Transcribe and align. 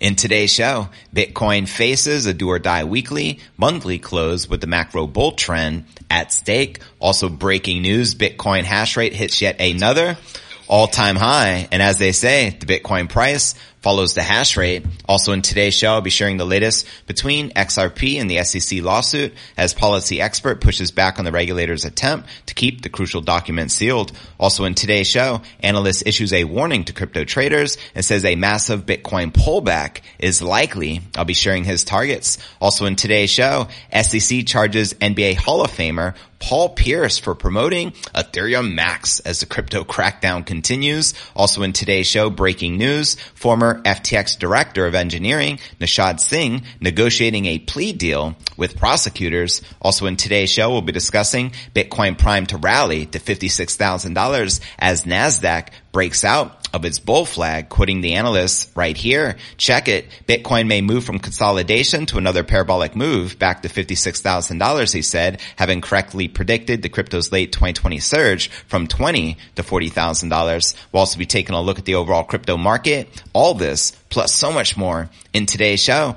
In 0.00 0.16
today's 0.16 0.52
show, 0.52 0.88
Bitcoin 1.14 1.68
faces 1.68 2.26
a 2.26 2.34
do 2.34 2.48
or 2.48 2.58
die 2.58 2.82
weekly, 2.82 3.38
monthly 3.56 4.00
close 4.00 4.48
with 4.48 4.60
the 4.60 4.66
macro 4.66 5.06
bull 5.06 5.30
trend 5.30 5.84
at 6.10 6.32
stake. 6.32 6.80
Also 6.98 7.28
breaking 7.28 7.82
news, 7.82 8.16
Bitcoin 8.16 8.64
hash 8.64 8.96
rate 8.96 9.14
hits 9.14 9.40
yet 9.40 9.60
another 9.60 10.18
all 10.68 10.86
time 10.86 11.16
high. 11.16 11.68
And 11.70 11.82
as 11.82 11.98
they 11.98 12.12
say, 12.12 12.50
the 12.50 12.66
Bitcoin 12.66 13.08
price 13.08 13.54
follows 13.84 14.14
the 14.14 14.22
hash 14.22 14.56
rate. 14.56 14.82
Also 15.06 15.32
in 15.32 15.42
today's 15.42 15.74
show, 15.74 15.92
I'll 15.92 16.00
be 16.00 16.08
sharing 16.08 16.38
the 16.38 16.46
latest 16.46 16.86
between 17.06 17.50
XRP 17.50 18.18
and 18.18 18.30
the 18.30 18.42
SEC 18.42 18.82
lawsuit 18.82 19.34
as 19.58 19.74
policy 19.74 20.22
expert 20.22 20.62
pushes 20.62 20.90
back 20.90 21.18
on 21.18 21.26
the 21.26 21.32
regulator's 21.32 21.84
attempt 21.84 22.26
to 22.46 22.54
keep 22.54 22.80
the 22.80 22.88
crucial 22.88 23.20
document 23.20 23.70
sealed. 23.70 24.12
Also 24.40 24.64
in 24.64 24.74
today's 24.74 25.06
show, 25.06 25.42
analyst 25.60 26.04
issues 26.06 26.32
a 26.32 26.44
warning 26.44 26.84
to 26.84 26.94
crypto 26.94 27.24
traders 27.24 27.76
and 27.94 28.02
says 28.02 28.24
a 28.24 28.36
massive 28.36 28.86
Bitcoin 28.86 29.30
pullback 29.30 30.00
is 30.18 30.40
likely. 30.40 31.02
I'll 31.14 31.26
be 31.26 31.34
sharing 31.34 31.64
his 31.64 31.84
targets. 31.84 32.38
Also 32.62 32.86
in 32.86 32.96
today's 32.96 33.28
show, 33.28 33.68
SEC 33.92 34.46
charges 34.46 34.94
NBA 34.94 35.36
Hall 35.36 35.62
of 35.62 35.70
Famer 35.70 36.14
Paul 36.44 36.68
Pierce 36.68 37.16
for 37.16 37.34
promoting 37.34 37.92
Ethereum 38.14 38.74
Max 38.74 39.18
as 39.20 39.40
the 39.40 39.46
crypto 39.46 39.82
crackdown 39.82 40.44
continues. 40.44 41.14
Also 41.34 41.62
in 41.62 41.72
today's 41.72 42.06
show, 42.06 42.28
breaking 42.28 42.76
news, 42.76 43.14
former 43.34 43.80
FTX 43.80 44.38
director 44.38 44.86
of 44.86 44.94
engineering, 44.94 45.58
Nishad 45.80 46.20
Singh, 46.20 46.62
negotiating 46.82 47.46
a 47.46 47.60
plea 47.60 47.94
deal 47.94 48.36
with 48.58 48.76
prosecutors. 48.76 49.62
Also 49.80 50.04
in 50.04 50.16
today's 50.16 50.50
show, 50.50 50.70
we'll 50.70 50.82
be 50.82 50.92
discussing 50.92 51.50
Bitcoin 51.74 52.18
Prime 52.18 52.44
to 52.44 52.58
rally 52.58 53.06
to 53.06 53.18
$56,000 53.18 54.60
as 54.78 55.04
NASDAQ 55.04 55.68
breaks 55.94 56.24
out 56.24 56.68
of 56.74 56.84
its 56.84 56.98
bull 56.98 57.24
flag, 57.24 57.68
quoting 57.68 58.00
the 58.00 58.14
analysts 58.14 58.70
right 58.74 58.96
here. 58.96 59.36
Check 59.56 59.86
it. 59.86 60.08
Bitcoin 60.26 60.66
may 60.66 60.82
move 60.82 61.04
from 61.04 61.20
consolidation 61.20 62.04
to 62.06 62.18
another 62.18 62.42
parabolic 62.42 62.96
move 62.96 63.38
back 63.38 63.62
to 63.62 63.68
$56,000, 63.68 64.92
he 64.92 65.00
said, 65.00 65.40
having 65.56 65.80
correctly 65.80 66.26
predicted 66.26 66.82
the 66.82 66.88
crypto's 66.88 67.30
late 67.30 67.52
2020 67.52 68.00
surge 68.00 68.48
from 68.48 68.88
20 68.88 69.38
to 69.54 69.62
$40,000. 69.62 70.76
We'll 70.92 71.00
also 71.00 71.18
be 71.18 71.26
taking 71.26 71.54
a 71.54 71.62
look 71.62 71.78
at 71.78 71.84
the 71.84 71.94
overall 71.94 72.24
crypto 72.24 72.56
market. 72.56 73.08
All 73.32 73.54
this 73.54 73.92
plus 74.10 74.34
so 74.34 74.52
much 74.52 74.76
more 74.76 75.08
in 75.32 75.46
today's 75.46 75.82
show. 75.82 76.16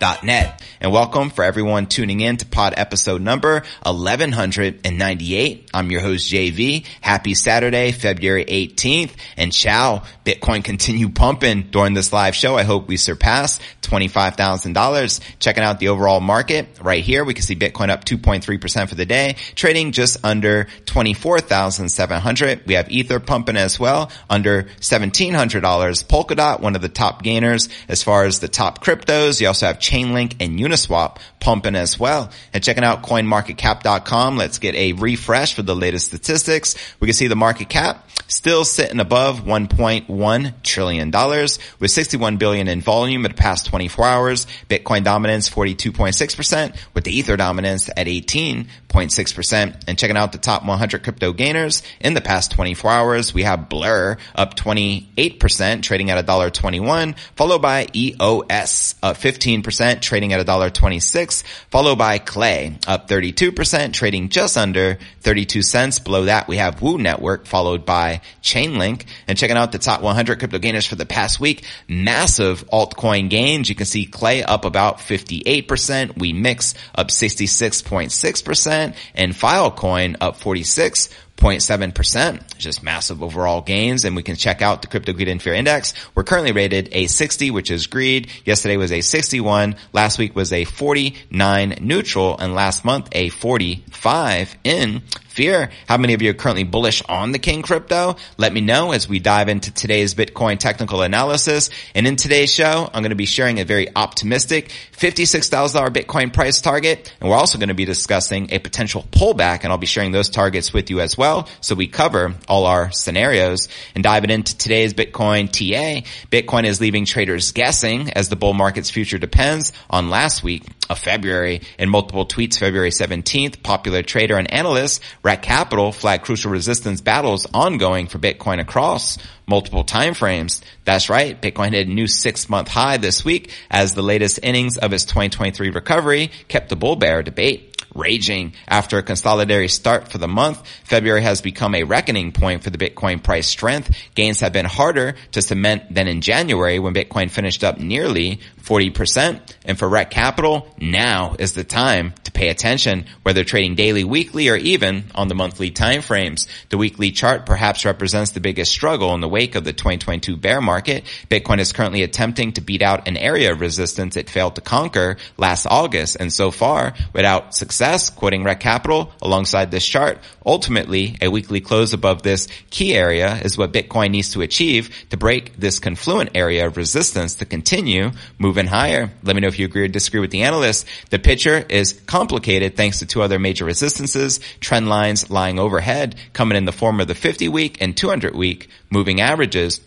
cryptonewsalerts.net. 0.00 0.62
And 0.80 0.92
welcome 0.92 1.28
for 1.30 1.44
everyone 1.44 1.86
tuning 1.86 2.20
in 2.20 2.38
to 2.38 2.46
pod 2.46 2.74
episode 2.76 3.20
number 3.20 3.62
1198. 3.82 5.70
I'm 5.74 5.90
your 5.90 6.00
host, 6.00 6.32
JV. 6.32 6.86
Happy 7.00 7.34
Saturday, 7.34 7.92
February 7.92 8.44
18th. 8.46 9.12
And 9.36 9.52
ciao, 9.52 10.02
Bitcoin 10.24 10.64
continue 10.64 11.10
pumping 11.10 11.64
during 11.70 11.92
this 11.94 12.12
live 12.12 12.34
show. 12.34 12.56
I 12.56 12.62
hope 12.62 12.88
we 12.88 12.96
surpass 12.96 13.60
$25,000. 13.82 15.20
Checking 15.38 15.62
out 15.62 15.80
the 15.80 15.88
overall 15.88 16.20
market 16.20 16.78
right 16.80 17.04
here. 17.04 17.24
We 17.24 17.34
can 17.34 17.42
see 17.42 17.56
Bitcoin 17.56 17.90
up 17.90 18.04
2.3% 18.04 18.88
for 18.88 18.94
the 18.94 19.06
day, 19.06 19.36
trading 19.54 19.92
just 19.92 20.24
under 20.24 20.68
24,700. 20.86 22.66
We 22.66 22.74
have 22.74 22.90
Ether 22.90 23.20
pumping 23.20 23.56
as 23.56 23.78
well, 23.78 24.10
under 24.30 24.64
$1,700. 24.80 25.60
Polkadot, 26.06 26.60
one 26.60 26.74
of 26.74 26.82
the 26.82 26.88
top 26.88 27.22
gainers 27.22 27.68
as 27.88 28.02
far 28.02 28.24
as 28.24 28.40
the 28.40 28.48
top 28.48 28.82
cryptos. 28.82 29.40
You 29.40 29.48
also 29.48 29.66
have 29.66 29.78
Chainlink 29.90 30.36
and 30.40 30.58
Uniswap 30.58 31.16
pumping 31.40 31.74
as 31.74 31.98
well. 31.98 32.30
And 32.52 32.62
checking 32.62 32.84
out 32.84 33.02
coinmarketcap.com. 33.02 34.36
Let's 34.36 34.58
get 34.58 34.74
a 34.74 34.92
refresh 34.92 35.54
for 35.54 35.62
the 35.62 35.74
latest 35.74 36.06
statistics. 36.06 36.76
We 37.00 37.06
can 37.06 37.14
see 37.14 37.26
the 37.26 37.36
market 37.36 37.68
cap 37.68 38.08
still 38.30 38.64
sitting 38.64 39.00
above 39.00 39.40
$1.1 39.40 40.62
trillion 40.62 41.10
with 41.10 41.90
61 41.90 42.36
billion 42.36 42.68
in 42.68 42.80
volume 42.80 43.24
in 43.24 43.30
the 43.30 43.36
past 43.36 43.66
24 43.66 44.06
hours. 44.06 44.46
Bitcoin 44.68 45.04
dominance 45.04 45.50
42.6% 45.50 46.76
with 46.94 47.04
the 47.04 47.12
Ether 47.12 47.36
dominance 47.36 47.88
at 47.88 48.06
18.6%. 48.06 49.84
And 49.88 49.98
checking 49.98 50.16
out 50.16 50.32
the 50.32 50.38
top 50.38 50.64
100 50.64 51.02
crypto 51.02 51.32
gainers 51.32 51.82
in 52.00 52.14
the 52.14 52.20
past 52.20 52.52
24 52.52 52.90
hours, 52.90 53.34
we 53.34 53.42
have 53.42 53.68
Blur 53.68 54.16
up 54.34 54.56
28%, 54.56 55.82
trading 55.82 56.10
at 56.10 56.24
$1.21, 56.24 57.18
followed 57.34 57.62
by 57.62 57.86
EOS 57.94 58.94
up 59.02 59.16
15%, 59.16 60.00
trading 60.00 60.32
at 60.32 60.46
$1.26, 60.46 61.42
followed 61.70 61.96
by 61.96 62.18
Klay 62.18 62.82
up 62.86 63.08
32%, 63.08 63.92
trading 63.92 64.28
just 64.28 64.56
under 64.56 64.98
32 65.20 65.62
cents. 65.62 65.98
Below 65.98 66.26
that, 66.26 66.48
we 66.48 66.56
have 66.56 66.80
Woo 66.80 66.98
Network, 66.98 67.46
followed 67.46 67.84
by 67.84 68.19
Chainlink. 68.42 69.06
And 69.26 69.38
checking 69.38 69.56
out 69.56 69.72
the 69.72 69.78
top 69.78 70.02
100 70.02 70.38
crypto 70.38 70.58
gainers 70.58 70.86
for 70.86 70.96
the 70.96 71.06
past 71.06 71.40
week, 71.40 71.64
massive 71.88 72.66
altcoin 72.68 73.28
gains. 73.30 73.68
You 73.68 73.74
can 73.74 73.86
see 73.86 74.06
Klay 74.06 74.44
up 74.46 74.64
about 74.64 74.98
58%, 74.98 75.66
WEMIX 75.66 76.74
up 76.94 77.08
66.6%, 77.08 78.94
and 79.14 79.32
Filecoin 79.32 80.16
up 80.20 80.36
46 80.36 81.08
0.7%, 81.40 82.58
just 82.58 82.82
massive 82.82 83.22
overall 83.22 83.62
gains. 83.62 84.04
And 84.04 84.14
we 84.14 84.22
can 84.22 84.36
check 84.36 84.60
out 84.60 84.82
the 84.82 84.88
crypto 84.88 85.12
greed 85.14 85.28
and 85.28 85.40
fear 85.40 85.54
index. 85.54 85.94
We're 86.14 86.22
currently 86.24 86.52
rated 86.52 86.90
a 86.92 87.06
60, 87.06 87.50
which 87.50 87.70
is 87.70 87.86
greed. 87.86 88.28
Yesterday 88.44 88.76
was 88.76 88.92
a 88.92 89.00
61. 89.00 89.76
Last 89.92 90.18
week 90.18 90.36
was 90.36 90.52
a 90.52 90.64
49 90.64 91.78
neutral 91.80 92.36
and 92.38 92.54
last 92.54 92.84
month 92.84 93.08
a 93.12 93.30
45 93.30 94.56
in 94.64 95.02
fear. 95.40 95.70
How 95.88 95.96
many 95.96 96.12
of 96.12 96.20
you 96.20 96.28
are 96.28 96.34
currently 96.34 96.64
bullish 96.64 97.02
on 97.08 97.32
the 97.32 97.38
King 97.38 97.62
crypto? 97.62 98.16
Let 98.36 98.52
me 98.52 98.60
know 98.60 98.92
as 98.92 99.08
we 99.08 99.20
dive 99.20 99.48
into 99.48 99.72
today's 99.72 100.14
Bitcoin 100.14 100.58
technical 100.58 101.00
analysis. 101.00 101.70
And 101.94 102.06
in 102.06 102.16
today's 102.16 102.52
show, 102.52 102.90
I'm 102.92 103.02
going 103.02 103.08
to 103.08 103.16
be 103.16 103.24
sharing 103.24 103.58
a 103.58 103.64
very 103.64 103.88
optimistic 103.96 104.70
$56,000 104.92 105.88
Bitcoin 105.94 106.30
price 106.30 106.60
target. 106.60 107.10
And 107.22 107.30
we're 107.30 107.36
also 107.36 107.56
going 107.56 107.70
to 107.70 107.74
be 107.74 107.86
discussing 107.86 108.52
a 108.52 108.58
potential 108.58 109.02
pullback 109.12 109.60
and 109.62 109.72
I'll 109.72 109.78
be 109.78 109.86
sharing 109.86 110.12
those 110.12 110.28
targets 110.28 110.74
with 110.74 110.90
you 110.90 111.00
as 111.00 111.16
well. 111.16 111.48
So 111.62 111.74
we 111.74 111.86
cover 111.86 112.34
all 112.46 112.66
our 112.66 112.92
scenarios 112.92 113.68
and 113.94 114.04
diving 114.04 114.28
into 114.28 114.58
today's 114.58 114.92
Bitcoin 114.92 115.46
TA. 115.46 116.06
Bitcoin 116.30 116.64
is 116.64 116.82
leaving 116.82 117.06
traders 117.06 117.52
guessing 117.52 118.10
as 118.10 118.28
the 118.28 118.36
bull 118.36 118.52
market's 118.52 118.90
future 118.90 119.16
depends 119.16 119.72
on 119.88 120.10
last 120.10 120.44
week 120.44 120.64
of 120.90 120.98
February. 120.98 121.62
In 121.78 121.88
multiple 121.88 122.26
tweets, 122.26 122.58
February 122.58 122.90
17th, 122.90 123.62
popular 123.62 124.02
trader 124.02 124.36
and 124.36 124.52
analyst 124.52 125.00
Rekt 125.30 125.42
Capital 125.42 125.92
flagged 125.92 126.24
crucial 126.24 126.50
resistance 126.50 127.00
battles 127.00 127.46
ongoing 127.54 128.08
for 128.08 128.18
Bitcoin 128.18 128.58
across 128.58 129.16
multiple 129.46 129.84
timeframes. 129.84 130.60
That's 130.84 131.08
right. 131.08 131.40
Bitcoin 131.40 131.70
hit 131.70 131.86
a 131.86 131.90
new 131.90 132.08
six 132.08 132.48
month 132.48 132.66
high 132.66 132.96
this 132.96 133.24
week 133.24 133.52
as 133.70 133.94
the 133.94 134.02
latest 134.02 134.40
innings 134.42 134.76
of 134.76 134.92
its 134.92 135.04
2023 135.04 135.70
recovery 135.70 136.32
kept 136.48 136.68
the 136.68 136.74
bull 136.74 136.96
bear 136.96 137.22
debate 137.22 137.70
raging 137.94 138.54
after 138.66 138.98
a 138.98 139.02
consolidatory 139.02 139.68
start 139.68 140.08
for 140.08 140.18
the 140.18 140.28
month. 140.28 140.66
February 140.84 141.22
has 141.22 141.42
become 141.42 141.74
a 141.74 141.84
reckoning 141.84 142.32
point 142.32 142.64
for 142.64 142.70
the 142.70 142.78
Bitcoin 142.78 143.22
price 143.22 143.46
strength. 143.46 143.94
Gains 144.14 144.40
have 144.40 144.52
been 144.52 144.66
harder 144.66 145.14
to 145.32 145.42
cement 145.42 145.94
than 145.94 146.08
in 146.08 146.20
January 146.20 146.78
when 146.78 146.94
Bitcoin 146.94 147.30
finished 147.30 147.64
up 147.64 147.78
nearly 147.78 148.40
40%. 148.62 149.40
And 149.64 149.78
for 149.78 149.88
Rekt 149.88 150.10
Capital, 150.10 150.72
now 150.78 151.36
is 151.38 151.52
the 151.52 151.64
time 151.64 152.14
pay 152.40 152.48
attention 152.48 153.04
whether 153.22 153.44
trading 153.44 153.74
daily, 153.74 154.02
weekly, 154.02 154.48
or 154.48 154.56
even 154.56 155.04
on 155.14 155.28
the 155.28 155.34
monthly 155.34 155.70
timeframes. 155.70 156.46
The 156.70 156.78
weekly 156.78 157.12
chart 157.12 157.44
perhaps 157.44 157.84
represents 157.84 158.30
the 158.30 158.40
biggest 158.40 158.72
struggle 158.72 159.12
in 159.12 159.20
the 159.20 159.28
wake 159.28 159.56
of 159.56 159.64
the 159.64 159.74
2022 159.74 160.38
bear 160.38 160.62
market. 160.62 161.04
Bitcoin 161.28 161.58
is 161.58 161.72
currently 161.72 162.02
attempting 162.02 162.54
to 162.54 162.62
beat 162.62 162.80
out 162.80 163.06
an 163.06 163.18
area 163.18 163.52
of 163.52 163.60
resistance 163.60 164.16
it 164.16 164.30
failed 164.30 164.54
to 164.54 164.62
conquer 164.62 165.18
last 165.36 165.66
August, 165.66 166.16
and 166.18 166.32
so 166.32 166.50
far, 166.50 166.94
without 167.12 167.54
success, 167.54 168.08
quoting 168.08 168.42
Rekt 168.42 168.60
Capital 168.60 169.12
alongside 169.20 169.70
this 169.70 169.84
chart, 169.84 170.16
ultimately 170.46 171.16
a 171.20 171.28
weekly 171.28 171.60
close 171.60 171.92
above 171.92 172.22
this 172.22 172.48
key 172.70 172.94
area 172.94 173.36
is 173.44 173.58
what 173.58 173.74
Bitcoin 173.74 174.12
needs 174.12 174.30
to 174.30 174.40
achieve 174.40 174.88
to 175.10 175.18
break 175.18 175.56
this 175.56 175.78
confluent 175.78 176.30
area 176.34 176.66
of 176.66 176.78
resistance 176.78 177.34
to 177.34 177.44
continue 177.44 178.12
moving 178.38 178.66
higher. 178.66 179.10
Let 179.22 179.36
me 179.36 179.42
know 179.42 179.48
if 179.48 179.58
you 179.58 179.66
agree 179.66 179.84
or 179.84 179.88
disagree 179.88 180.20
with 180.20 180.30
the 180.30 180.44
analyst. 180.44 180.86
The 181.10 181.18
picture 181.18 181.66
is 181.68 182.00
complicated 182.30 182.76
thanks 182.76 183.00
to 183.00 183.06
two 183.06 183.22
other 183.22 183.40
major 183.40 183.64
resistances, 183.64 184.38
trend 184.60 184.88
lines 184.88 185.30
lying 185.30 185.58
overhead 185.58 186.14
coming 186.32 186.56
in 186.56 186.64
the 186.64 186.70
form 186.70 187.00
of 187.00 187.08
the 187.08 187.14
50 187.14 187.48
week 187.48 187.78
and 187.82 187.96
200 187.96 188.36
week 188.36 188.68
moving 188.88 189.20
averages. 189.20 189.80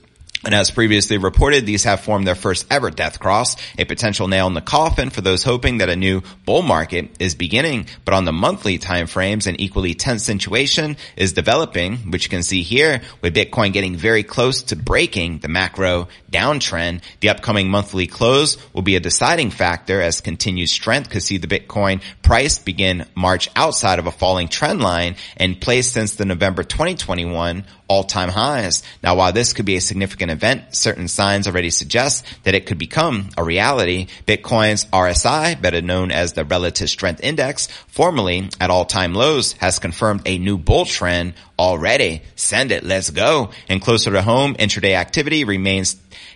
And 0.45 0.53
as 0.53 0.71
previously 0.71 1.17
reported, 1.17 1.65
these 1.65 1.85
have 1.85 2.01
formed 2.01 2.27
their 2.27 2.35
first 2.35 2.65
ever 2.69 2.89
death 2.89 3.19
cross, 3.19 3.55
a 3.77 3.85
potential 3.85 4.27
nail 4.27 4.47
in 4.47 4.53
the 4.53 4.61
coffin 4.61 5.09
for 5.09 5.21
those 5.21 5.43
hoping 5.43 5.77
that 5.77 5.87
a 5.87 5.95
new 5.95 6.21
bull 6.45 6.61
market 6.61 7.15
is 7.19 7.33
beginning. 7.33 7.87
But 8.03 8.13
on 8.13 8.25
the 8.25 8.33
monthly 8.33 8.77
time 8.77 9.07
frames, 9.07 9.47
an 9.47 9.59
equally 9.61 9.93
tense 9.93 10.23
situation 10.23 10.97
is 11.15 11.31
developing, 11.31 12.11
which 12.11 12.25
you 12.25 12.29
can 12.29 12.43
see 12.43 12.61
here 12.61 13.01
with 13.21 13.35
Bitcoin 13.35 13.71
getting 13.71 13.95
very 13.95 14.23
close 14.23 14.63
to 14.63 14.75
breaking 14.75 15.39
the 15.39 15.47
macro 15.47 16.09
downtrend. 16.29 17.01
The 17.21 17.29
upcoming 17.29 17.69
monthly 17.69 18.07
close 18.07 18.57
will 18.73 18.81
be 18.81 18.97
a 18.97 18.99
deciding 18.99 19.51
factor 19.51 20.01
as 20.01 20.19
continued 20.19 20.69
strength 20.69 21.09
could 21.09 21.23
see 21.23 21.37
the 21.37 21.47
Bitcoin 21.47 22.01
price 22.21 22.59
begin 22.59 23.05
march 23.15 23.49
outside 23.55 23.99
of 23.99 24.07
a 24.07 24.11
falling 24.11 24.49
trend 24.49 24.81
line 24.81 25.15
and 25.37 25.61
place 25.61 25.89
since 25.89 26.15
the 26.15 26.25
November 26.25 26.63
2021 26.63 27.63
all-time 27.93 28.29
highs. 28.29 28.81
Now, 29.03 29.15
while 29.15 29.31
this 29.31 29.53
could 29.53 29.65
be 29.65 29.75
a 29.75 29.81
significant 29.81 30.31
event, 30.31 30.75
certain 30.75 31.07
signs 31.07 31.47
already 31.47 31.69
suggest 31.69 32.25
that 32.43 32.55
it 32.55 32.65
could 32.65 32.79
become 32.79 33.29
a 33.37 33.43
reality. 33.43 34.07
Bitcoin's 34.25 34.85
RSI, 34.85 35.61
better 35.61 35.81
known 35.81 36.11
as 36.11 36.33
the 36.33 36.43
Relative 36.43 36.89
Strength 36.89 37.23
Index, 37.23 37.67
formerly 37.87 38.49
at 38.59 38.71
all-time 38.71 39.13
lows, 39.13 39.53
has 39.53 39.77
confirmed 39.77 40.23
a 40.25 40.39
new 40.39 40.57
bull 40.57 40.85
trend 40.85 41.35
already. 41.59 42.23
Send 42.35 42.71
it. 42.71 42.83
Let's 42.83 43.11
go. 43.11 43.51
And 43.69 43.79
closer 43.79 44.11
to 44.11 44.23
home, 44.23 44.55
intraday 44.55 44.95
activity 44.95 45.43
remains 45.43 45.95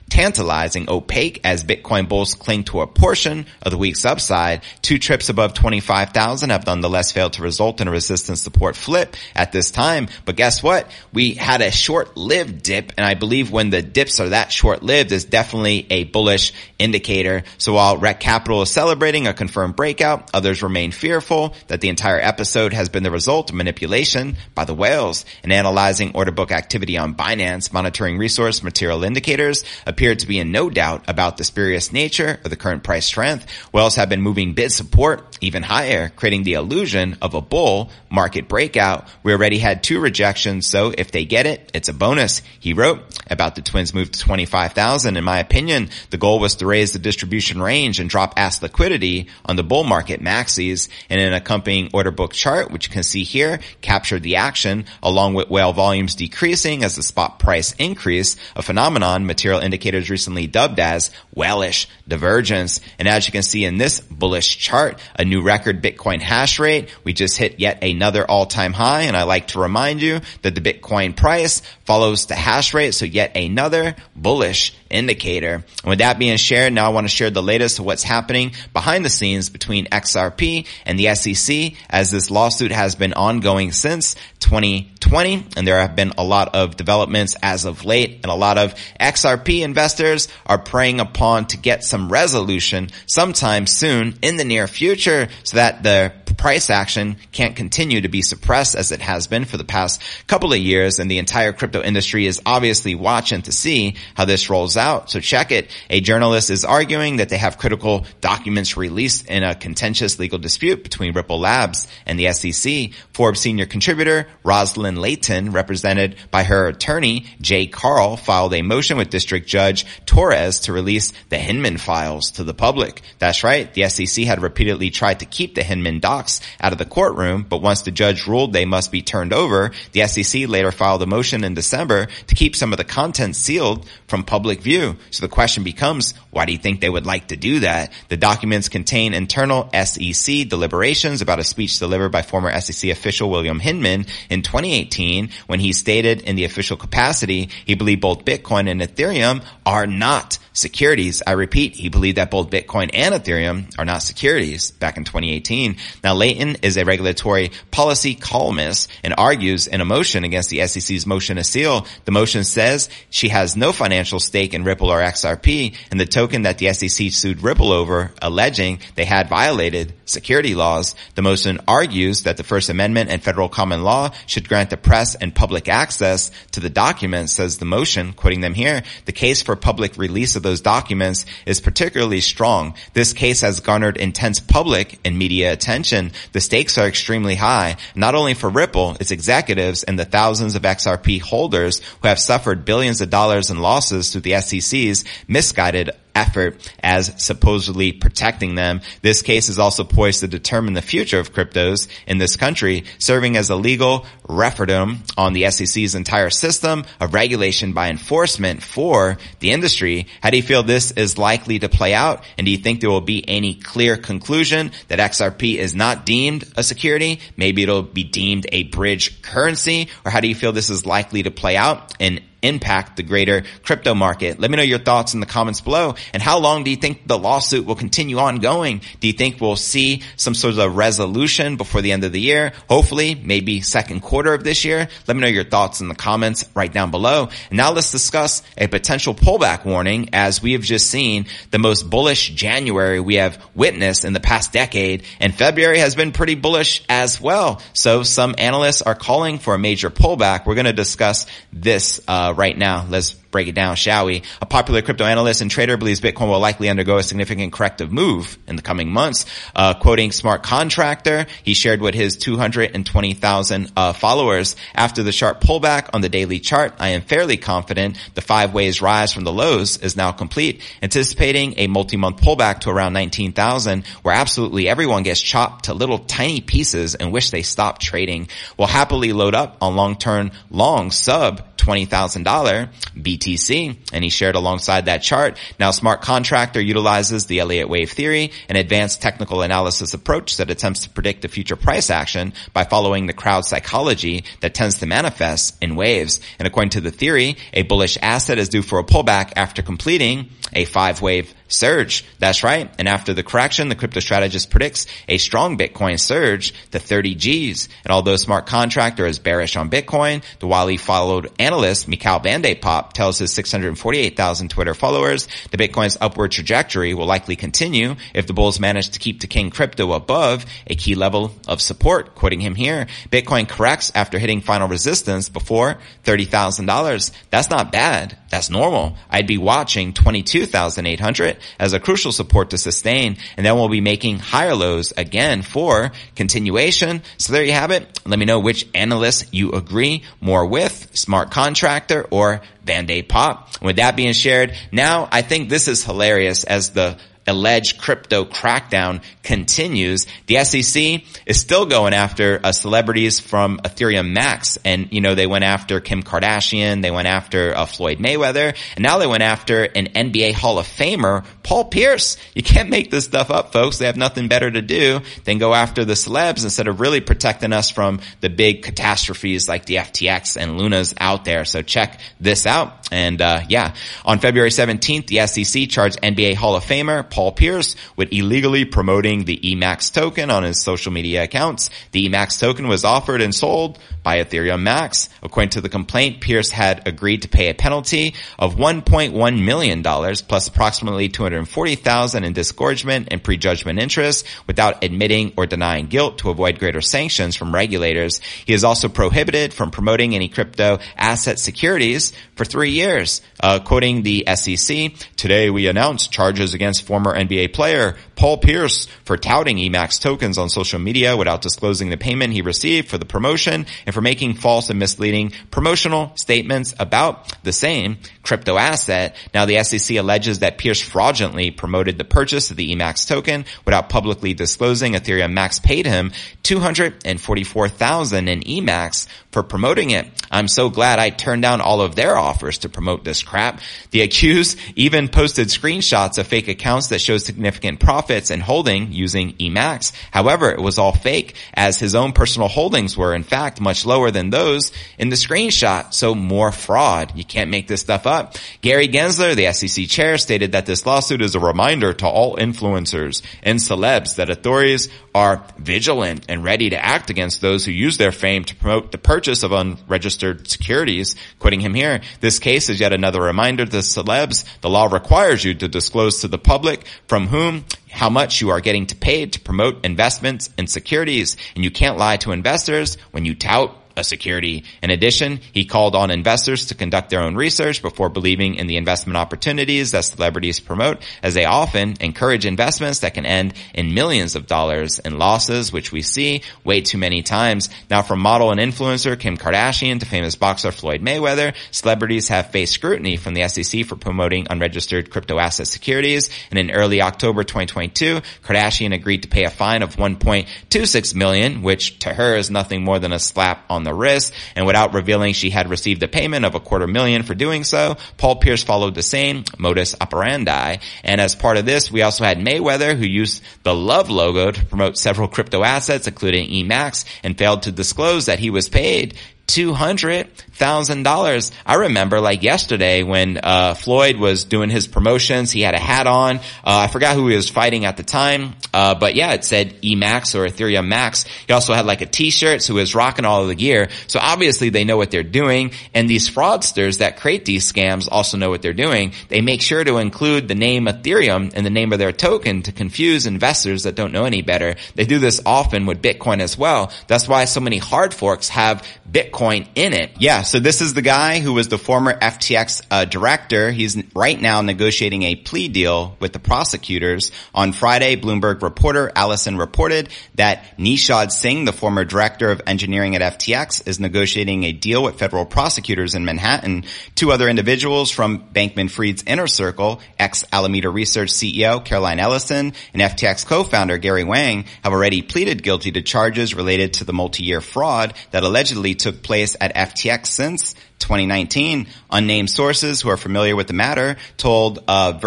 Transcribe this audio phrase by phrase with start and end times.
[0.09, 4.62] tantalizing opaque as Bitcoin bulls cling to a portion of the week's upside.
[4.81, 9.51] Two trips above 25,000 have nonetheless failed to result in a resistance support flip at
[9.51, 10.07] this time.
[10.25, 10.89] But guess what?
[11.13, 15.25] We had a short-lived dip and I believe when the dips are that short-lived is
[15.25, 17.44] definitely a bullish indicator.
[17.57, 22.19] So while Rekt Capital is celebrating a confirmed breakout, others remain fearful that the entire
[22.19, 26.98] episode has been the result of manipulation by the whales and analyzing order book activity
[26.98, 29.63] on Binance, monitoring resource material indicators,
[29.97, 33.47] appeared to be in no doubt about the spurious nature of the current price strength.
[33.73, 38.47] Whales have been moving bid support even higher, creating the illusion of a bull market
[38.47, 39.07] breakout.
[39.23, 42.44] We already had two rejections, so if they get it, it's a bonus.
[42.59, 45.17] He wrote about the twins move to 25,000.
[45.17, 49.29] In my opinion, the goal was to raise the distribution range and drop ask liquidity
[49.45, 53.23] on the bull market maxis and an accompanying order book chart, which you can see
[53.23, 58.61] here, captured the action along with whale volumes decreasing as the spot price increased, a
[58.61, 62.81] phenomenon material indicators indicators recently dubbed as whalish divergence.
[62.99, 66.89] And as you can see in this bullish chart, a new record Bitcoin hash rate.
[67.03, 69.03] We just hit yet another all-time high.
[69.03, 72.93] And I like to remind you that the Bitcoin price follows the hash rate.
[72.93, 75.55] So yet another bullish indicator.
[75.55, 78.53] And with that being shared, now I want to share the latest of what's happening
[78.73, 84.15] behind the scenes between XRP and the SEC as this lawsuit has been ongoing since
[84.39, 85.45] 2020.
[85.55, 88.75] And there have been a lot of developments as of late and a lot of
[88.99, 95.29] XRP investors are preying upon to get some resolution sometime soon in the near future
[95.43, 99.57] so that the price action can't continue to be suppressed as it has been for
[99.57, 100.99] the past couple of years.
[100.99, 105.09] And the entire crypto industry is obviously watching to see how this rolls out.
[105.09, 105.69] So check it.
[105.89, 110.83] A journalist is arguing that they have critical documents released in a contentious legal dispute
[110.83, 112.91] between Ripple Labs and the SEC.
[113.13, 119.09] Forbes senior contributor Roslyn Layton, represented by her attorney Jay Carl, filed a motion with
[119.09, 123.01] District Judge Torres to release the Hinman files to the public.
[123.19, 123.73] That's right.
[123.73, 126.26] The SEC had repeatedly tried to keep the Hinman docs
[126.62, 130.06] out of the courtroom, but once the judge ruled they must be turned over, the
[130.07, 134.24] SEC later filed a motion in December to keep some of the content sealed from
[134.24, 134.97] public view.
[135.12, 137.91] So the question becomes, why do you think they would like to do that?
[138.09, 143.59] The documents contain internal SEC deliberations about a speech delivered by former SEC official William
[143.59, 148.81] Hinman in 2018 when he stated in the official capacity he believed both Bitcoin and
[148.81, 151.21] Ethereum are not securities.
[151.25, 155.78] I repeat, he believed that both Bitcoin and Ethereum are not securities back in 2018.
[156.04, 161.06] Now Layton is a regulatory policy columnist and argues in a motion against the SEC's
[161.06, 161.86] motion to seal.
[162.06, 166.44] The motion says she has no financial stake in Ripple or XRP and the token
[166.44, 170.95] that the SEC sued Ripple over alleging they had violated security laws.
[171.16, 175.16] The motion argues that the First Amendment and federal common law should grant the press
[175.16, 178.83] and public access to the documents, says the motion, quoting them here.
[179.06, 182.76] The case for public release of those documents is particularly strong.
[182.94, 185.96] This case has garnered intense public and media attention.
[186.31, 190.61] The stakes are extremely high, not only for Ripple, its executives, and the thousands of
[190.61, 196.74] XRP holders who have suffered billions of dollars in losses through the SEC's misguided effort
[196.81, 198.81] as supposedly protecting them.
[199.02, 203.38] This case is also poised to determine the future of cryptos in this country, serving
[203.38, 209.52] as a legal referendum on the SEC's entire system of regulation by enforcement for the
[209.52, 210.07] industry.
[210.21, 212.24] How do you feel this is likely to play out?
[212.38, 216.52] And do you think there will be any clear conclusion that XRP is not deemed
[216.56, 217.19] a security?
[217.38, 219.90] Maybe it'll be deemed a bridge currency?
[220.04, 221.94] Or how do you feel this is likely to play out?
[222.00, 224.39] And impact the greater crypto market?
[224.39, 225.95] Let me know your thoughts in the comments below.
[226.13, 228.81] And how long do you think the lawsuit will continue ongoing?
[228.99, 232.54] Do you think we'll see some sort of resolution before the end of the year?
[232.69, 234.87] Hopefully, maybe second quarter of this year.
[235.07, 237.30] Let me know your thoughts in the comments right down below.
[237.49, 241.89] And now let's discuss a potential pullback warning as we have just seen the most
[241.89, 245.04] bullish January we have witnessed in the past decade.
[245.19, 247.61] And February has been pretty bullish as well.
[247.73, 250.45] So some analysts are calling for a major pullback.
[250.45, 252.85] We're going to discuss this, uh, right now.
[252.87, 254.23] Let's break it down, shall we?
[254.41, 258.37] A popular crypto analyst and trader believes Bitcoin will likely undergo a significant corrective move
[258.47, 259.25] in the coming months.
[259.56, 266.01] Uh, quoting SmartContracter, he shared with his 220,000 uh, followers after the sharp pullback on
[266.01, 266.73] the daily chart.
[266.79, 271.56] I am fairly confident the five ways rise from the lows is now complete, anticipating
[271.57, 276.95] a multi-month pullback to around 19,000, where absolutely everyone gets chopped to little tiny pieces
[276.95, 278.29] and wish they stopped trading.
[278.57, 283.78] Will happily load up on long-term long sub $20,000 BTC.
[283.92, 285.38] And he shared alongside that chart.
[285.59, 290.90] Now SmartContracter utilizes the Elliott wave theory, an advanced technical analysis approach that attempts to
[290.90, 295.76] predict the future price action by following the crowd psychology that tends to manifest in
[295.76, 296.19] waves.
[296.40, 300.30] And according to the theory, a bullish asset is due for a pullback after completing
[300.54, 302.06] a five wave surge.
[302.19, 302.71] That's right.
[302.77, 307.69] And after the correction, the crypto strategist predicts a strong Bitcoin surge to 30 G's.
[307.83, 312.94] And although SmartContracter is bearish on Bitcoin, the widely followed analyst Michaël van de Poppe
[312.94, 318.59] tells his 648,000 Twitter followers the Bitcoin's upward trajectory will likely continue if the bulls
[318.59, 322.16] manage to keep the king crypto above a key level of support.
[322.16, 327.11] Quoting him here, Bitcoin corrects after hitting final resistance before $30,000.
[327.30, 328.18] That's not bad.
[328.29, 328.97] That's normal.
[329.09, 333.17] I'd be watching 22,800 as a crucial support to sustain.
[333.37, 337.01] And then we'll be making higher lows again for continuation.
[337.17, 337.99] So there you have it.
[338.05, 343.65] Let me know which analyst you agree more with, SmartContracter or van de Poppe.
[343.65, 349.01] With that being shared, now I think this is hilarious as the alleged crypto crackdown
[349.23, 354.57] continues, the SEC is still going after uh, celebrities from Ethereum Max.
[354.63, 358.83] And, you know, they went after Kim Kardashian, they went after uh, Floyd Mayweather, and
[358.83, 362.17] now they went after an NBA Hall of Famer, Paul Pierce.
[362.33, 363.77] You can't make this stuff up, folks.
[363.77, 367.53] They have nothing better to do than go after the celebs instead of really protecting
[367.53, 371.45] us from the big catastrophes like the FTX and Lunas out there.
[371.45, 372.87] So check this out.
[372.91, 377.76] And, uh, yeah, on February 17th, the SEC charged NBA Hall of Famer Paul Pierce
[377.95, 381.71] with illegally promoting the EMAX token on his social media accounts.
[381.92, 385.09] The EMAX token was offered and sold by Ethereum Max.
[385.24, 390.47] According to the complaint, Pierce had agreed to pay a penalty of $1.1 million plus
[390.47, 396.81] approximately 240,000 in disgorgement and prejudgment interest without admitting or denying guilt to avoid greater
[396.81, 398.19] sanctions from regulators.
[398.45, 403.24] He is also prohibited from promoting any crypto asset securities for three years.
[403.40, 408.88] Uh, quoting the SEC, today we announced charges against former former NBA player Paul Pierce
[409.06, 413.06] for touting Emax tokens on social media without disclosing the payment he received for the
[413.06, 419.16] promotion and for making false and misleading promotional statements about the same crypto asset.
[419.33, 423.88] Now the SEC alleges that Pierce fraudulently promoted the purchase of the Emax token without
[423.90, 426.12] publicly disclosing Ethereum Max paid him
[426.44, 430.07] 244,000 in Emax for promoting it.
[430.31, 433.62] I'm so glad I turned down all of their offers to promote this crap.
[433.92, 439.33] The accused even posted screenshots of fake accounts that showed significant profits and holding using
[439.33, 439.92] Emax.
[440.11, 444.11] However, it was all fake as his own personal holdings were in fact much lower
[444.11, 445.94] than those in the screenshot.
[445.94, 447.18] So more fraud.
[447.18, 448.37] You can't make this stuff up.
[448.61, 453.21] Gary Gensler, the SEC chair, stated that this lawsuit is a reminder to all influencers
[453.44, 458.11] and celebs that authorities are vigilant and ready to act against those who use their
[458.11, 461.16] fame to promote the purchase of unregistered securities.
[461.40, 465.56] Quoting him here, this case is yet another reminder to celebs the law requires you
[465.56, 467.66] to disclose to the public from whom
[467.97, 471.35] how much you are getting to paid to promote investments and securities.
[471.56, 474.63] And you can't lie to investors when you tout a security.
[474.81, 478.77] In addition, he called on investors to conduct their own research before believing in the
[478.77, 484.35] investment opportunities that celebrities promote, as they often encourage investments that can end in millions
[484.35, 487.69] of dollars in losses, which we see way too many times.
[487.89, 492.73] Now from model and influencer Kim Kardashian to famous boxer Floyd Mayweather, celebrities have faced
[492.73, 496.30] scrutiny from the SEC for promoting unregistered crypto asset securities.
[496.51, 501.99] And in early October 2022, Kardashian agreed to pay a fine of 1.26 million, which
[501.99, 504.33] to her is nothing more than a slap on the wrist.
[504.56, 507.97] And without revealing she had received a payment of a quarter million for doing so,
[508.17, 510.77] Paul Pierce followed the same modus operandi.
[511.03, 514.65] And as part of this, we also had Mayweather who used the love logo to
[514.65, 521.51] promote several crypto assets, including EMAX, and failed to disclose that he was paid $200,000.
[521.65, 526.06] I remember like yesterday when, uh, Floyd was doing his promotions, he had a hat
[526.06, 526.38] on.
[526.38, 528.56] Uh, I forgot who he was fighting at the time.
[528.73, 531.23] Uh, but yeah, it said EMAX or Ethereum Max.
[531.47, 533.88] He also had like a t-shirt, so he was rocking all of the gear.
[534.08, 535.71] So obviously they know what they're doing.
[535.93, 539.13] And these fraudsters that create these scams also know what they're doing.
[539.30, 542.73] They make sure to include the name Ethereum and the name of their token to
[542.73, 544.75] confuse investors that don't know any better.
[544.95, 546.91] They do this often with Bitcoin as well.
[547.08, 550.12] That's why so many hard forks have Bitcoin in it.
[550.19, 553.69] Yeah, so this is the guy who was the former FTX uh, director.
[553.71, 557.32] He's right now negotiating a plea deal with the prosecutors.
[557.53, 563.38] On Friday, Bloomberg reporter Allison reported that Nishad Singh, the former director of engineering at
[563.38, 566.86] FTX, is negotiating a deal with federal prosecutors in Manhattan.
[567.13, 573.99] Two other individuals from Bankman-Fried's inner circle, ex-Alameda Research CEO Caroline Ellison and FTX co-founder
[573.99, 578.95] Gary Wang have already pleaded guilty to charges related to the multi-year fraud that allegedly
[578.95, 581.88] took place at FTX since 2019.
[582.10, 585.19] Unnamed sources who are familiar with the matter told uh,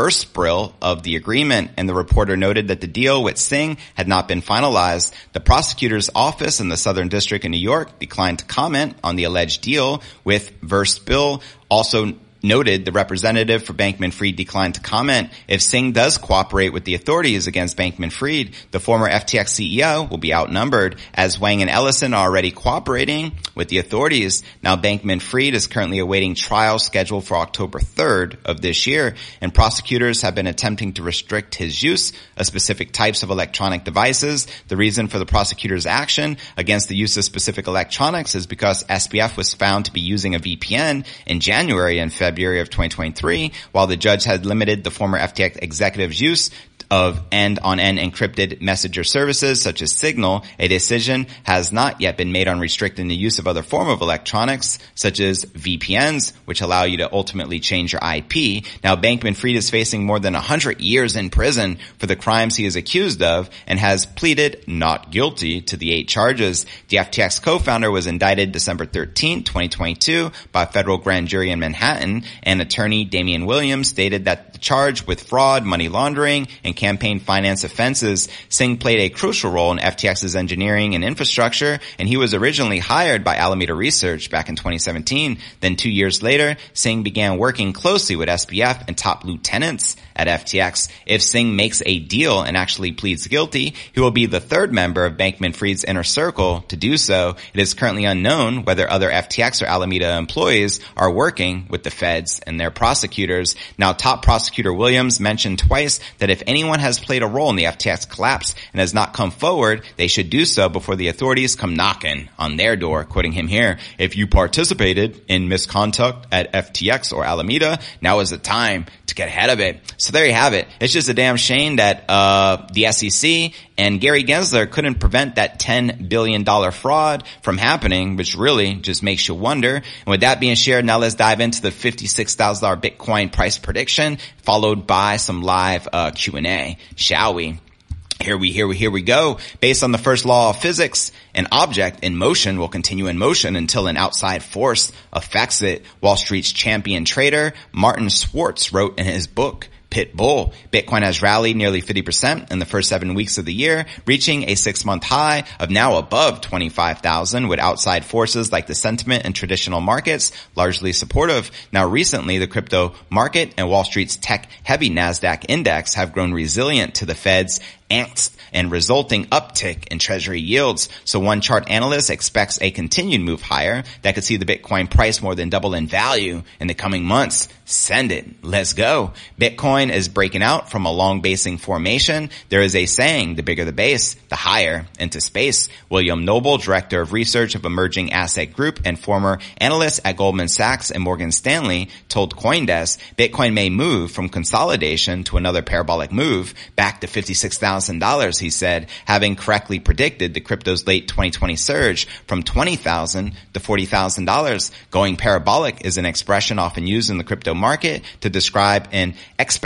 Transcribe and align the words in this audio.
of 0.83 1.03
the 1.03 1.17
agreement, 1.17 1.71
and 1.77 1.89
the 1.89 1.95
reporter 1.95 2.37
noted 2.37 2.69
that 2.69 2.81
the 2.81 2.87
deal 2.87 3.23
with 3.23 3.39
Singh 3.39 3.77
had 3.95 4.09
not 4.09 4.27
been 4.27 4.43
finalized. 4.43 5.13
The 5.33 5.41
prosecutor's 5.41 6.11
office 6.15 6.61
in 6.61 6.69
the 6.69 6.77
Southern 6.77 7.09
District 7.09 7.45
in 7.45 7.53
New 7.53 7.59
York 7.59 7.99
declined 7.99 8.41
to 8.41 8.45
comment 8.47 8.97
on 9.05 9.17
the 9.17 9.25
alleged 9.25 9.63
deal 9.63 10.03
with 10.25 10.61
Verspill. 10.61 11.43
Also 11.69 12.15
noted, 12.43 12.85
the 12.85 12.93
representative 12.93 13.65
for 13.65 13.73
Bankman-Fried 13.73 14.37
declined 14.37 14.75
to 14.75 14.81
comment. 14.81 15.31
If 15.47 15.63
Singh 15.63 15.93
does 15.93 16.19
cooperate 16.19 16.73
with 16.73 16.85
the 16.85 16.95
authorities 16.95 17.47
against 17.47 17.77
Bankman-Fried, 17.77 18.55
the 18.71 18.81
former 18.81 19.09
FTX 19.09 19.77
CEO 19.77 20.09
will 20.09 20.19
be 20.19 20.33
outnumbered 20.33 20.97
as 21.13 21.39
Wang 21.39 21.61
and 21.61 21.71
Ellison 21.71 22.15
are 22.15 22.27
already 22.27 22.51
cooperating 22.51 23.33
with 23.55 23.69
the 23.69 23.79
authorities. 23.79 24.43
Now 24.63 24.77
Bankman-Fried 24.77 25.55
is 25.55 25.67
currently 25.67 25.99
awaiting 25.99 26.35
trial 26.35 26.79
scheduled 26.79 27.27
for 27.27 27.37
October 27.37 27.79
3rd 27.79 28.39
of 28.47 28.61
this 28.61 28.87
year 28.87 29.17
and 29.41 29.53
prosecutors 29.53 30.23
have 30.23 30.35
been 30.35 30.47
attempting 30.47 30.95
to 30.95 31.03
restrict 31.03 31.55
his 31.55 31.83
use 31.83 32.13
of 32.37 32.47
specific 32.47 32.93
types 32.93 33.23
of 33.23 33.31
electronic 33.31 33.85
devices. 33.85 34.47
The 34.69 34.77
reason 34.77 35.09
for 35.09 35.19
the 35.19 35.27
prosecutor's 35.27 35.87
action 35.87 36.39
against 36.57 36.89
the 36.89 36.97
use 36.97 37.17
of 37.17 37.25
specific 37.25 37.67
electronics 37.67 38.35
is 38.35 38.47
because 38.47 38.85
SBF 38.85 39.37
was 39.37 39.53
found 39.53 39.85
to 39.85 39.93
be 39.93 40.01
using 40.01 40.35
a 40.35 40.41
VPN 40.41 41.05
in 41.27 41.41
January 41.41 41.99
and 41.99 42.11
February 42.13 42.30
February 42.31 42.61
of 42.61 42.71
2023, 42.71 43.51
while 43.73 43.89
the 43.89 43.97
judge 43.97 44.23
had 44.23 44.47
limited 44.47 44.85
the 44.85 44.91
former 44.93 45.19
FTX 45.19 45.59
executive's 45.61 46.21
use 46.21 46.51
of 46.91 47.23
end-on-end 47.31 47.99
encrypted 47.99 48.61
messenger 48.61 49.05
services 49.05 49.63
such 49.63 49.81
as 49.81 49.95
Signal, 49.95 50.45
a 50.59 50.67
decision 50.67 51.27
has 51.45 51.73
not 51.73 52.01
yet 52.01 52.17
been 52.17 52.33
made 52.33 52.49
on 52.49 52.59
restricting 52.59 53.07
the 53.07 53.15
use 53.15 53.39
of 53.39 53.47
other 53.47 53.63
form 53.63 53.89
of 53.89 54.01
electronics 54.01 54.79
such 54.95 55.21
as 55.21 55.45
VPNs, 55.45 56.33
which 56.47 56.61
allow 56.61 56.85
you 56.85 56.99
to 56.99 57.13
ultimately 57.13 57.61
change 57.61 57.93
your 57.93 58.03
IP. 58.03 58.65
Now 58.83 58.97
Bankman-Fried 58.97 59.57
is 59.57 59.71
facing 59.71 60.05
more 60.05 60.19
than 60.19 60.33
100 60.33 60.81
years 60.81 61.15
in 61.15 61.31
prison 61.31 61.79
for 61.99 62.07
the 62.07 62.17
crimes 62.17 62.57
he 62.57 62.65
is 62.65 62.77
accused 62.77 63.23
of 63.23 63.51
and 63.67 63.79
has 63.79 64.07
pleaded 64.07 64.65
not 64.67 65.13
guilty 65.13 65.61
to 65.63 65.77
the 65.77 65.93
eight 65.93 66.09
charges. 66.09 66.67
The 66.89 66.97
FTX 66.97 67.41
co-founder 67.43 67.91
was 67.91 68.07
indicted 68.07 68.53
December 68.53 68.87
13, 68.87 69.45
2022 69.45 70.33
by 70.51 70.65
a 70.65 70.67
federal 70.67 70.99
grand 70.99 71.29
jury 71.29 71.51
in 71.51 71.61
Manhattan 71.61 72.25
and 72.43 72.61
attorney 72.61 73.05
Damian 73.05 73.47
Williams 73.47 73.89
stated 73.89 74.25
that 74.25 74.50
the 74.61 74.65
charge 74.65 75.07
with 75.07 75.23
fraud, 75.23 75.65
money 75.65 75.89
laundering, 75.89 76.47
and 76.65 76.77
campaign 76.77 77.21
finance 77.21 77.65
offenses, 77.65 78.29
Singh 78.49 78.77
played 78.77 79.01
a 79.01 79.15
crucial 79.15 79.51
role 79.51 79.73
in 79.73 79.79
FTX's 79.79 80.37
engineering 80.37 80.95
and 80.95 81.05
infrastructure, 81.05 81.81
and 81.99 82.09
he 82.09 82.17
was 82.17 82.35
originally 82.35 82.79
hired 82.79 83.25
by 83.25 83.37
Alameda 83.37 83.75
Research 83.75 84.31
back 84.31 84.49
in 84.49 84.57
2017. 84.57 85.39
Then 85.61 85.77
two 85.77 85.91
years 85.91 86.23
later, 86.23 86.57
Singh 86.75 87.03
began 87.03 87.39
working 87.39 87.73
closely 87.73 88.17
with 88.17 88.29
SBF 88.29 88.85
and 88.87 88.97
top 88.97 89.25
lieutenants 89.25 89.97
at 90.15 90.27
FTX. 90.27 90.89
If 91.07 91.23
Singh 91.23 91.57
makes 91.57 91.83
a 91.85 91.99
deal 91.99 92.43
and 92.43 92.57
actually 92.57 92.93
pleads 92.93 93.27
guilty, 93.27 93.75
he 93.93 94.01
will 94.01 94.11
be 94.11 94.27
the 94.27 94.41
third 94.41 94.73
member 94.73 95.05
of 95.05 95.17
Bankman-Fried's 95.17 95.85
inner 95.85 96.03
circle 96.03 96.63
to 96.69 96.77
do 96.77 96.97
so. 96.97 97.37
It 97.55 97.61
is 97.61 97.75
currently 97.75 98.05
unknown 98.05 98.65
whether 98.65 98.91
other 98.91 99.11
FTX 99.11 99.63
or 99.63 99.67
Alameda 99.67 100.17
employees 100.17 100.81
are 100.97 101.11
working 101.11 101.67
with 101.69 101.83
the 101.83 101.91
feds 101.91 102.41
and 102.41 102.59
their 102.59 102.71
prosecutors. 102.71 103.57
Now, 103.79 103.93
top 103.93 104.23
prosecutor 104.23 104.73
Williams 104.73 105.21
mentioned 105.21 105.59
twice 105.59 106.01
that 106.19 106.31
if 106.31 106.43
anyone 106.47 106.81
has 106.81 106.99
played 106.99 107.23
a 107.23 107.27
role 107.27 107.51
in 107.51 107.57
the 107.57 107.65
FTX 107.65 108.09
collapse 108.09 108.55
and 108.73 108.81
has 108.81 108.95
not 108.95 109.13
come 109.13 109.31
forward, 109.31 109.85
they 109.97 110.09
should 110.09 110.31
do 110.31 110.45
so 110.45 110.69
before 110.69 110.97
the 110.97 111.09
authorities 111.09 111.57
come 111.57 111.75
knocking 111.75 112.29
on 112.39 112.57
their 112.57 112.77
door, 112.77 113.05
quoting 113.05 113.33
him 113.33 113.49
here. 113.49 113.79
If 113.99 114.17
you 114.17 114.27
participated 114.27 115.23
in 115.29 115.49
misconduct 115.49 116.27
at 116.33 116.53
FTX 116.53 117.13
or 117.13 117.25
Alameda, 117.25 117.81
now 118.01 118.21
is 118.21 118.31
the 118.31 118.39
time 118.39 118.87
to 119.07 119.15
get 119.15 119.29
ahead 119.29 119.51
of 119.51 119.61
it. 119.61 119.81
So 120.01 120.13
there 120.13 120.25
you 120.25 120.33
have 120.33 120.55
it. 120.55 120.67
It's 120.81 120.95
just 120.95 121.11
a 121.11 121.15
damn 121.15 121.37
shame 121.37 121.77
that, 121.77 122.09
uh, 122.09 122.67
the 122.73 122.91
SEC 122.91 123.53
and 123.77 124.01
Gary 124.01 124.25
Gensler 124.25 124.71
couldn't 124.71 124.95
prevent 124.95 125.35
that 125.35 125.61
$10 125.61 126.09
billion 126.09 126.43
fraud 126.73 127.25
from 127.43 127.59
happening, 127.59 128.17
which 128.17 128.35
really 128.35 128.77
just 128.77 129.03
makes 129.03 129.29
you 129.29 129.35
wonder. 129.35 129.75
And 129.75 130.07
with 130.07 130.23
that 130.23 130.41
being 130.41 130.55
shared, 130.55 130.87
now 130.87 130.97
let's 130.97 131.17
dive 131.17 131.41
into 131.41 131.61
the 131.61 131.69
$56,000 131.69 132.81
Bitcoin 132.81 133.31
price 133.31 133.59
prediction, 133.59 134.17
followed 134.39 134.87
by 134.87 135.19
some 135.19 135.43
live, 135.43 135.87
uh, 135.93 136.13
Q&A, 136.13 136.79
shall 136.97 137.35
we? 137.35 137.61
Here 138.23 138.39
we, 138.39 138.53
here 138.53 138.67
we, 138.67 138.77
here 138.77 138.91
we 138.91 139.03
go. 139.03 139.39
Based 139.61 139.83
on 139.83 139.93
the 139.93 139.99
first 139.99 140.25
law 140.25 140.49
of 140.49 140.61
physics, 140.63 141.13
an 141.35 141.47
object 141.53 142.05
in 142.05 142.17
motion 142.17 142.59
will 142.59 142.69
continue 142.69 143.07
in 143.07 143.19
motion 143.19 143.55
until 143.55 143.87
an 143.87 143.99
outside 143.99 144.43
force 144.43 144.93
affects 145.13 145.61
it. 145.61 145.85
Wall 146.01 146.17
Street's 146.17 146.53
champion 146.53 147.05
trader, 147.05 147.53
Martin 147.71 148.09
Schwartz 148.09 148.73
wrote 148.73 148.99
in 148.99 149.05
his 149.05 149.27
book, 149.27 149.69
pit 149.91 150.17
bull. 150.17 150.53
Bitcoin 150.73 151.03
has 151.03 151.21
rallied 151.21 151.57
nearly 151.57 151.83
50% 151.83 152.51
in 152.51 152.59
the 152.59 152.65
first 152.65 152.89
seven 152.89 153.15
weeks 153.15 153.39
of 153.39 153.45
the 153.45 153.53
year, 153.53 153.87
reaching 154.07 154.49
a 154.49 154.55
six 154.55 154.85
month 154.85 155.05
high 155.05 155.45
of 155.59 155.71
now 155.71 155.97
above 155.97 156.41
25,000 156.41 157.49
with 157.49 157.59
outside 157.59 158.05
forces 158.05 158.53
like 158.53 158.67
the 158.67 158.75
sentiment 158.75 159.25
and 159.25 159.35
traditional 159.35 159.81
markets 159.81 160.33
largely 160.57 160.93
supportive. 160.93 161.51
Now 161.73 161.87
recently 161.87 162.39
the 162.39 162.47
crypto 162.47 162.95
market 163.11 163.55
and 163.57 163.69
Wall 163.69 163.85
Street's 163.85 164.17
tech 164.17 164.49
heavy 164.63 164.91
NASDAQ 164.91 165.47
index 165.49 165.95
have 165.95 166.13
grown 166.13 166.33
resilient 166.33 166.95
to 166.97 167.07
the 167.07 167.15
Fed's 167.15 167.61
angst 167.91 168.37
and 168.53 168.71
resulting 168.71 169.27
uptick 169.27 169.89
in 169.89 169.99
treasury 169.99 170.41
yields. 170.41 170.89
So 171.05 171.21
one 171.21 171.41
chart 171.41 171.71
analyst 171.71 172.11
expects 172.11 172.61
a 172.61 172.71
continued 172.71 173.21
move 173.21 173.43
higher 173.43 173.85
that 174.03 174.15
could 174.15 174.25
see 174.25 174.37
the 174.37 174.45
Bitcoin 174.45 174.91
price 174.91 175.23
more 175.23 175.35
than 175.35 175.51
double 175.51 175.75
in 175.75 175.87
value 175.87 176.43
in 176.59 176.67
the 176.67 176.75
coming 176.75 177.05
months. 177.05 177.49
Send 177.65 178.13
it. 178.13 178.43
Let's 178.43 178.73
go. 178.73 179.13
Bitcoin 179.41 179.80
is 179.89 180.09
breaking 180.09 180.43
out 180.43 180.71
from 180.71 180.85
a 180.85 180.93
long 180.93 181.23
basing 181.23 181.57
formation. 181.57 182.29
There 182.51 182.61
is 182.61 182.77
a 182.77 182.85
saying, 182.85 183.37
the 183.37 183.43
bigger 183.43 183.65
the 183.65 183.73
base, 183.73 184.15
the 184.29 184.37
higher 184.37 184.87
into 184.99 185.23
space. 185.23 185.71
William 185.89 186.27
Noble, 186.27 186.59
director 186.59 187.01
of 187.01 187.15
research 187.15 187.55
of 187.55 187.65
Emerging 187.65 188.13
Asset 188.13 188.53
Group 188.53 188.81
and 188.85 188.99
former 188.99 189.39
analyst 189.57 190.01
at 190.05 190.19
Goldman 190.19 190.49
Sachs 190.49 190.91
and 190.91 191.03
Morgan 191.03 191.33
Stanley 191.33 191.89
told 192.11 192.37
Coindesk, 192.37 192.99
Bitcoin 193.17 193.55
may 193.55 193.71
move 193.71 194.11
from 194.11 194.29
consolidation 194.29 195.25
to 195.25 195.39
another 195.39 195.63
parabolic 195.63 196.13
move 196.13 196.53
back 196.77 197.01
to 197.01 197.07
$56,000, 197.07 198.39
he 198.39 198.51
said, 198.51 198.89
having 199.07 199.37
correctly 199.37 199.79
predicted 199.79 200.35
the 200.35 200.41
crypto's 200.41 200.87
late 200.87 201.09
2020 201.09 201.57
surge 201.57 202.07
from 202.27 202.43
20,000 202.43 203.33
to 203.55 203.61
$40,000. 203.61 204.71
Going 204.91 205.17
parabolic 205.17 205.85
is 205.85 205.97
an 205.97 206.07
expression 206.07 206.59
often 206.59 206.87
used 206.87 207.11
in 207.11 207.19
the 207.19 207.25
crypto 207.25 207.55
market 207.55 208.03
to 208.21 208.31
describe 208.31 208.89
an 208.93 209.15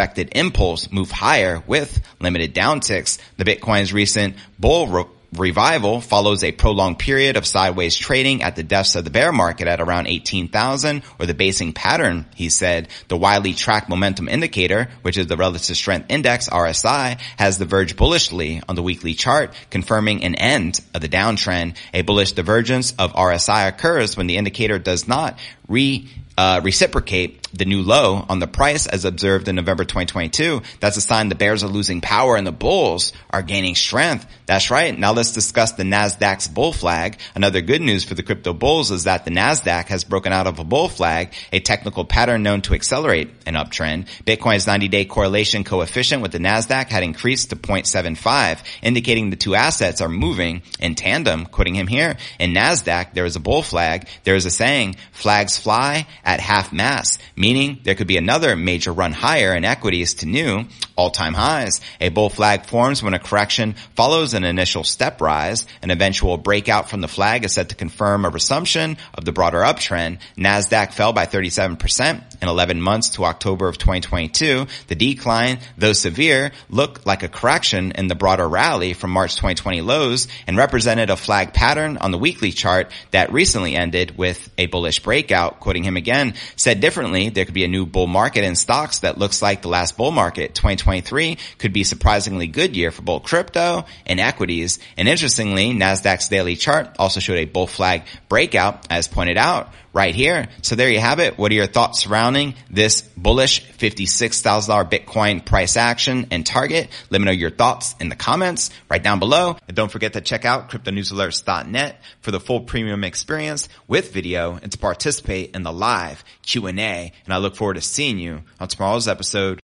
expected 0.05 0.37
impulse 0.37 0.93
move 0.93 1.11
higher 1.11 1.63
with 1.67 2.07
limited 2.21 2.55
downticks. 2.55 3.19
The 3.39 3.45
Bitcoin's 3.45 3.91
recent 3.91 4.37
bull 4.59 5.09
revival 5.33 6.03
follows 6.03 6.45
a 6.45 6.53
prolonged 6.53 6.99
period 6.99 7.39
of 7.39 7.47
sideways 7.47 7.97
trading 7.97 8.43
at 8.43 8.55
the 8.55 8.63
depths 8.63 8.97
of 8.97 9.05
the 9.05 9.11
bear 9.11 9.33
market 9.33 9.67
at 9.67 9.81
around 9.81 10.07
18,000 10.07 11.03
or 11.19 11.25
the 11.25 11.33
basing 11.33 11.73
pattern, 11.73 12.27
he 12.35 12.51
said. 12.51 12.89
The 13.09 13.17
widely 13.17 13.55
tracked 13.55 13.89
momentum 13.89 14.29
indicator, 14.29 14.91
which 15.01 15.17
is 15.17 15.27
the 15.27 15.39
relative 15.39 15.75
strength 15.75 16.11
index, 16.11 16.51
RSI, 16.51 17.19
has 17.39 17.57
diverged 17.57 17.97
bullishly 17.97 18.61
on 18.69 18.77
the 18.77 18.83
weekly 18.83 19.15
chart, 19.15 19.55
confirming 19.71 20.23
an 20.23 20.35
end 20.35 20.81
of 20.93 21.01
the 21.01 21.09
downtrend. 21.09 21.77
A 21.95 22.03
bullish 22.03 22.33
divergence 22.33 22.93
of 22.99 23.15
RSI 23.15 23.69
occurs 23.69 24.19
when 24.19 24.27
the 24.27 24.37
indicator 24.37 24.79
does 24.79 25.09
not 25.09 25.39
re 25.67 26.11
uh, 26.37 26.61
reciprocate 26.63 27.44
the 27.59 27.65
new 27.65 27.83
low 27.83 28.25
on 28.29 28.39
the 28.39 28.47
price 28.47 28.87
as 28.87 29.05
observed 29.05 29.49
in 29.49 29.57
November 29.57 29.85
2022. 29.85 30.63
That's 30.81 30.97
a 30.97 31.01
sign 31.01 31.29
the 31.29 31.35
bears 31.35 31.63
are 31.63 31.69
losing 31.69 32.01
power 32.01 32.37
and 32.37 32.47
the 32.47 32.53
bulls 32.53 33.13
are 33.31 33.43
gaining 33.43 33.75
strength. 33.75 34.27
That's 34.47 34.71
right. 34.71 34.97
Now 34.99 35.13
let's 35.13 35.33
discuss 35.33 35.73
the 35.73 35.85
Nasdaq's 35.85 36.49
bull 36.49 36.73
flag. 36.73 37.19
Another 37.35 37.61
good 37.61 37.81
news 37.81 38.05
for 38.05 38.15
the 38.15 38.23
crypto 38.23 38.53
bulls 38.53 38.91
is 38.91 39.05
that 39.05 39.25
the 39.25 39.31
Nasdaq 39.31 39.87
has 39.87 40.05
broken 40.05 40.33
out 40.33 40.47
of 40.47 40.59
a 40.59 40.65
bull 40.65 40.89
flag, 40.89 41.33
a 41.53 41.61
technical 41.61 42.05
pattern 42.05 42.43
known 42.43 42.63
to 42.63 42.75
accelerate 42.75 43.31
an 43.47 43.55
uptrend. 43.55 44.07
Bitcoin's 44.25 44.67
90-day 44.67 45.05
correlation 45.07 45.65
coefficient 45.65 46.23
with 46.23 46.33
the 46.33 46.39
Nasdaq 46.39 46.89
had 46.89 47.03
increased 47.03 47.51
to 47.51 47.57
0.75, 47.57 48.63
indicating 48.83 49.31
the 49.31 49.37
two 49.37 49.55
assets 49.55 50.01
are 50.01 50.09
moving 50.09 50.63
in 50.81 50.95
tandem. 50.95 51.47
Quoting 51.47 51.75
him 51.75 51.87
here, 51.87 52.17
in 52.39 52.53
Nasdaq 52.53 53.15
there 53.15 53.25
is 53.25 53.37
a 53.37 53.41
bull 53.41 53.63
flag. 53.63 54.07
There 54.25 54.35
is 54.35 54.47
a 54.47 54.51
saying, 54.51 54.97
flags 55.13 55.59
fly 55.59 56.07
at 56.25 56.41
half 56.41 56.73
mast, 56.73 57.21
meaning 57.45 57.79
there 57.83 57.95
could 57.95 58.07
be 58.07 58.17
another 58.17 58.57
major 58.57 58.91
run 58.91 59.13
higher 59.13 59.55
in 59.55 59.67
equities 59.67 60.15
to 60.15 60.25
new 60.25 60.65
all-time 60.97 61.35
highs. 61.35 61.81
A 62.01 62.09
bull 62.09 62.31
flag 62.31 62.65
forms 62.65 63.03
when 63.03 63.13
a 63.13 63.19
correction 63.19 63.75
follows 63.95 64.33
an 64.33 64.45
initial 64.45 64.83
step 64.83 65.21
rise. 65.21 65.67
An 65.83 65.91
eventual 65.91 66.39
breakout 66.39 66.89
from 66.89 67.03
the 67.03 67.09
flag 67.09 67.45
is 67.45 67.53
said 67.53 67.69
to 67.69 67.75
confirm 67.75 68.25
a 68.25 68.31
resumption 68.31 68.97
of 69.13 69.27
the 69.27 69.33
broader 69.33 69.59
uptrend. 69.59 70.21
Nasdaq 70.39 70.95
fell 70.95 71.13
by 71.13 71.27
37% 71.27 72.43
in 72.43 72.49
11 72.49 72.81
months 72.81 73.11
to 73.11 73.25
October 73.27 73.69
of 73.69 73.77
2022. 73.77 74.67
The 74.87 74.95
decline, 74.95 75.59
though 75.77 75.93
severe, 75.93 76.51
looked 76.71 77.05
like 77.05 77.23
a 77.23 77.29
correction 77.29 77.93
in 77.93 78.09
the 78.09 78.15
broader 78.15 78.49
rally 78.49 78.95
from 78.95 79.11
March 79.11 79.35
2020 79.35 79.83
lows 79.83 80.29
and 80.47 80.57
represented 80.57 81.11
a 81.11 81.17
flag 81.17 81.53
pattern 81.53 81.99
on 81.99 82.11
the 82.11 82.19
weekly 82.19 82.53
chart 82.53 82.91
that 83.11 83.33
recently 83.35 83.75
ended 83.77 84.17
with 84.17 84.49
a 84.57 84.67
bullish 84.67 85.01
breakout. 85.01 85.61
Quoting 85.61 85.85
him 85.85 85.99
again, 85.99 86.35
said 86.57 86.81
differently, 86.81 87.31
there 87.35 87.45
could 87.45 87.55
be 87.55 87.65
a 87.65 87.69
new 87.69 87.87
bull 87.87 88.07
market 88.07 88.45
in 88.45 88.57
stocks 88.57 89.01
that 89.01 89.19
looks 89.19 89.43
like 89.43 89.63
the 89.63 89.69
last 89.69 89.97
bull 89.97 90.11
market, 90.11 90.55
2023 90.55 91.39
could 91.59 91.73
be 91.73 91.85
surprisingly 91.85 92.47
good 92.47 92.77
year 92.77 92.91
for 92.91 93.03
both 93.03 93.25
crypto 93.25 93.85
and 94.07 94.21
equities. 94.21 94.79
And 94.97 95.09
interestingly, 95.09 95.73
Nasdaq's 95.73 96.29
daily 96.29 96.57
chart 96.57 96.97
also 96.99 97.21
showed 97.21 97.39
a 97.39 97.45
bull 97.45 97.67
flag 97.67 98.03
breakout 98.29 98.87
as 98.91 99.09
pointed 99.09 99.37
out 99.37 99.73
right 99.95 100.15
here. 100.15 100.49
So 100.63 100.75
there 100.75 100.91
you 100.91 100.99
have 100.99 101.21
it. 101.21 101.39
What 101.39 101.53
are 101.53 101.55
your 101.55 101.67
thoughts 101.67 102.01
surrounding 102.01 102.55
this 102.69 103.03
bullish 103.17 103.65
$56,000 103.79 104.91
Bitcoin 104.91 105.45
price 105.45 105.77
action 105.77 106.27
and 106.31 106.45
target? 106.45 106.89
Let 107.09 107.21
me 107.21 107.27
know 107.27 107.31
your 107.33 107.51
thoughts 107.51 107.95
in 108.01 108.09
the 108.09 108.17
comments 108.17 108.71
right 108.91 109.03
down 109.03 109.21
below. 109.21 109.57
And 109.67 109.77
don't 109.77 109.91
forget 109.91 110.15
to 110.15 110.21
check 110.21 110.45
out 110.45 110.71
cryptonewsalerts.net 110.71 112.01
for 112.21 112.31
the 112.33 112.41
full 112.41 112.61
premium 112.61 113.05
experience 113.05 113.69
with 113.87 114.13
video 114.13 114.59
and 114.61 114.71
to 114.73 114.79
participate 114.79 115.55
in 115.55 115.63
the 115.63 115.73
live 115.73 116.25
Q&A. 116.43 117.13
And 117.25 117.35
I 117.35 117.39
look 117.39 117.57
forward 117.57 117.75
to 117.75 117.81
seeing 117.81 118.19
you 118.19 118.43
on 118.59 118.69
tomorrow's 118.69 119.09
episode 119.09 119.61